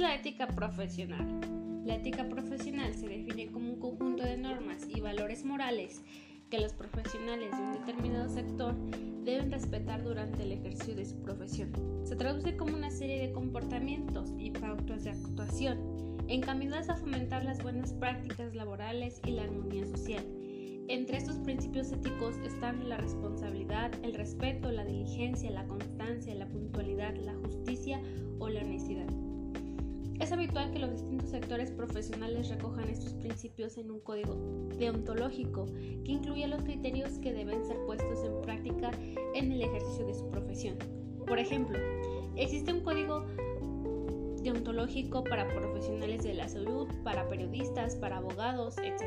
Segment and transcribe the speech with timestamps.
[0.00, 1.40] la ética profesional?
[1.84, 6.02] La ética profesional se define como un conjunto de normas y valores morales
[6.48, 8.74] que los profesionales de un determinado sector
[9.24, 11.70] deben respetar durante el ejercicio de su profesión.
[12.04, 17.62] Se traduce como una serie de comportamientos y pautas de actuación encaminadas a fomentar las
[17.62, 20.24] buenas prácticas laborales y la armonía social.
[20.88, 27.14] Entre estos principios éticos están la responsabilidad, el respeto, la diligencia, la constancia, la puntualidad,
[27.16, 28.00] la justicia
[28.38, 29.10] o la honestidad.
[30.20, 34.36] Es habitual que los distintos sectores profesionales recojan estos principios en un código
[34.76, 35.64] deontológico
[36.04, 38.90] que incluye los criterios que deben ser puestos en práctica
[39.34, 40.76] en el ejercicio de su profesión.
[41.26, 41.78] Por ejemplo,
[42.36, 43.24] existe un código
[44.42, 49.02] deontológico para profesionales de la salud, para periodistas, para abogados, etc.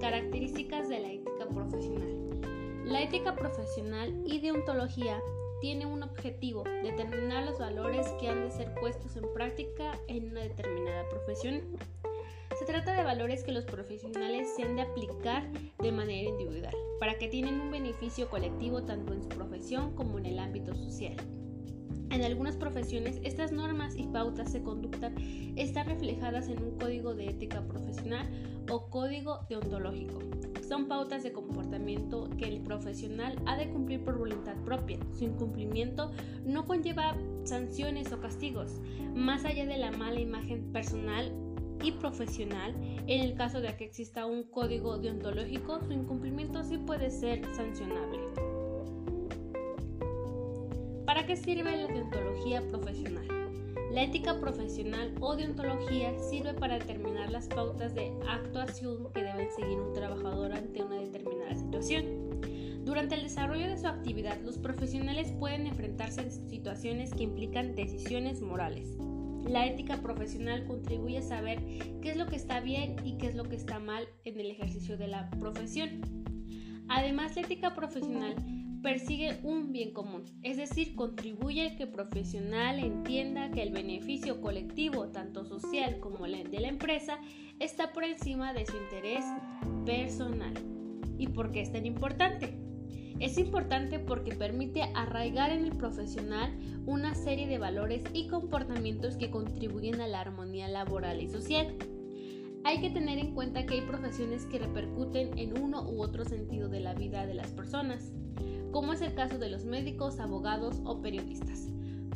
[0.00, 2.84] Características de la ética profesional.
[2.84, 5.22] La ética profesional y deontología
[5.60, 10.42] tiene un objetivo, determinar los valores que han de ser puestos en práctica en una
[10.42, 11.62] determinada profesión.
[12.58, 17.18] Se trata de valores que los profesionales se han de aplicar de manera individual, para
[17.18, 21.16] que tienen un beneficio colectivo tanto en su profesión como en el ámbito social.
[22.10, 25.12] En algunas profesiones, estas normas y pautas de conducta
[25.56, 28.26] están reflejadas en un código de ética profesional
[28.70, 30.18] o código deontológico.
[30.66, 34.98] Son pautas de comportamiento que el profesional ha de cumplir por voluntad propia.
[35.16, 36.10] Su incumplimiento
[36.44, 38.80] no conlleva sanciones o castigos,
[39.14, 41.32] más allá de la mala imagen personal
[41.82, 42.74] y profesional.
[43.06, 48.57] En el caso de que exista un código deontológico, su incumplimiento sí puede ser sancionable.
[51.08, 53.26] ¿Para qué sirve la deontología profesional?
[53.92, 59.78] La ética profesional o deontología sirve para determinar las pautas de actuación que deben seguir
[59.78, 62.84] un trabajador ante una determinada situación.
[62.84, 68.42] Durante el desarrollo de su actividad, los profesionales pueden enfrentarse a situaciones que implican decisiones
[68.42, 68.98] morales.
[69.46, 71.58] La ética profesional contribuye a saber
[72.02, 74.50] qué es lo que está bien y qué es lo que está mal en el
[74.50, 76.02] ejercicio de la profesión.
[76.86, 78.34] Además, la ética profesional
[78.82, 84.40] persigue un bien común, es decir, contribuye a que el profesional entienda que el beneficio
[84.40, 87.18] colectivo, tanto social como de la empresa,
[87.58, 89.24] está por encima de su interés
[89.84, 90.54] personal.
[91.18, 92.54] ¿Y por qué es tan importante?
[93.18, 96.56] Es importante porque permite arraigar en el profesional
[96.86, 101.74] una serie de valores y comportamientos que contribuyen a la armonía laboral y social.
[102.64, 106.68] Hay que tener en cuenta que hay profesiones que repercuten en uno u otro sentido
[106.68, 108.12] de la vida de las personas
[108.72, 111.68] como es el caso de los médicos, abogados o periodistas.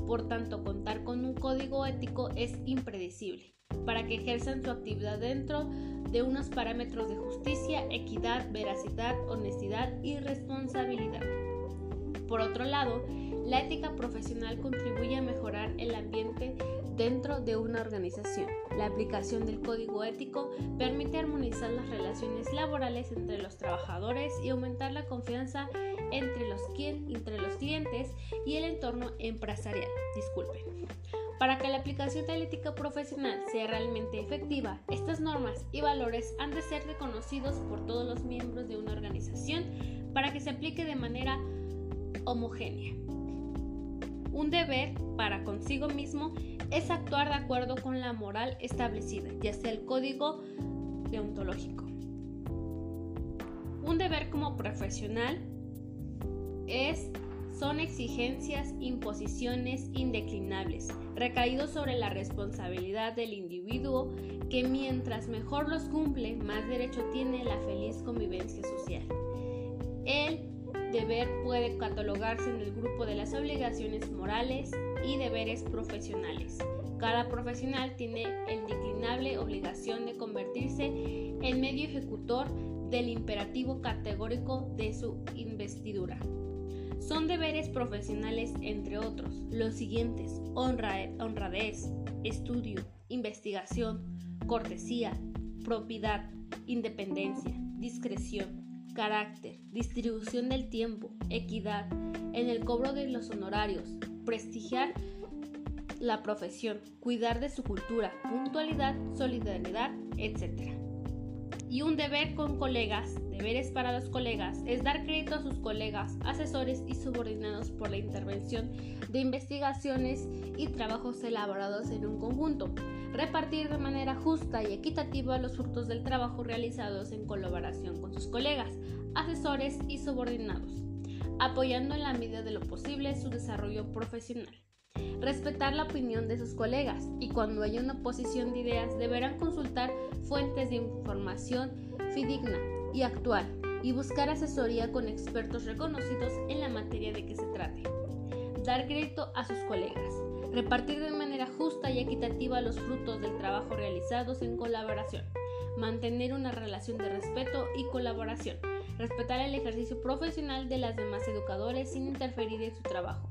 [0.07, 3.55] Por tanto, contar con un código ético es impredecible
[3.87, 5.69] para que ejerzan su actividad dentro
[6.11, 11.23] de unos parámetros de justicia, equidad, veracidad, honestidad y responsabilidad.
[12.29, 13.03] Por otro lado,
[13.45, 16.57] la ética profesional contribuye a mejorar el ambiente
[16.97, 18.47] dentro de una organización.
[18.77, 24.93] La aplicación del código ético permite armonizar las relaciones laborales entre los trabajadores y aumentar
[24.93, 25.69] la confianza
[26.13, 28.11] entre los, entre los clientes
[28.47, 29.89] y el entorno empresarial.
[30.15, 30.87] Disculpen.
[31.39, 36.35] Para que la aplicación de la ética profesional sea realmente efectiva, estas normas y valores
[36.39, 39.65] han de ser reconocidos por todos los miembros de una organización
[40.15, 41.41] para que se aplique de manera
[42.25, 42.95] homogénea.
[44.33, 46.35] Un deber para consigo mismo
[46.71, 50.43] es actuar de acuerdo con la moral establecida, ya sea el código
[51.11, 51.85] deontológico.
[53.85, 55.39] Un deber como profesional
[56.67, 57.11] es
[57.59, 64.11] son exigencias, imposiciones indeclinables, recaídos sobre la responsabilidad del individuo
[64.49, 69.03] que mientras mejor los cumple, más derecho tiene la feliz convivencia social.
[70.05, 70.52] El
[70.93, 74.71] deber puede catalogarse en el grupo de las obligaciones morales
[75.05, 76.59] y deberes profesionales.
[76.99, 82.47] Cada profesional tiene la indeclinable obligación de convertirse en medio ejecutor
[82.91, 86.21] del imperativo categórico de su investidura.
[87.01, 91.89] Son deberes profesionales, entre otros, los siguientes: honradez,
[92.23, 95.19] estudio, investigación, cortesía,
[95.65, 96.31] propiedad,
[96.67, 101.91] independencia, discreción, carácter, distribución del tiempo, equidad,
[102.33, 103.89] en el cobro de los honorarios,
[104.25, 104.95] prestigiar
[106.01, 110.73] la profesión, cuidar de su cultura, puntualidad, solidaridad, etc.
[111.73, 116.19] Y un deber con colegas, deberes para los colegas, es dar crédito a sus colegas,
[116.23, 118.71] asesores y subordinados por la intervención
[119.09, 120.29] de investigaciones
[120.59, 122.75] y trabajos elaborados en un conjunto,
[123.15, 128.27] repartir de manera justa y equitativa los frutos del trabajo realizados en colaboración con sus
[128.27, 128.77] colegas,
[129.15, 130.85] asesores y subordinados,
[131.39, 134.63] apoyando en la medida de lo posible su desarrollo profesional.
[135.23, 139.93] Respetar la opinión de sus colegas y cuando haya una oposición de ideas deberán consultar
[140.25, 141.71] fuentes de información
[142.13, 142.59] fidedigna
[142.93, 143.47] y actual
[143.85, 147.83] y buscar asesoría con expertos reconocidos en la materia de que se trate.
[148.65, 150.15] Dar crédito a sus colegas.
[150.53, 155.25] Repartir de manera justa y equitativa los frutos del trabajo realizados en colaboración.
[155.79, 158.59] Mantener una relación de respeto y colaboración.
[158.99, 163.29] Respetar el ejercicio profesional de las demás educadores sin interferir en su trabajo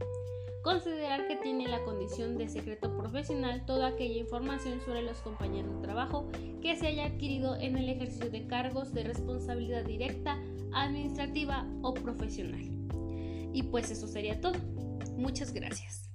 [0.63, 5.81] Considerar que tiene la condición de secreto profesional toda aquella información sobre los compañeros de
[5.81, 6.29] trabajo
[6.61, 10.37] que se haya adquirido en el ejercicio de cargos de responsabilidad directa,
[10.73, 12.61] administrativa o profesional.
[13.53, 14.59] Y pues eso sería todo.
[15.17, 16.09] Muchas gracias.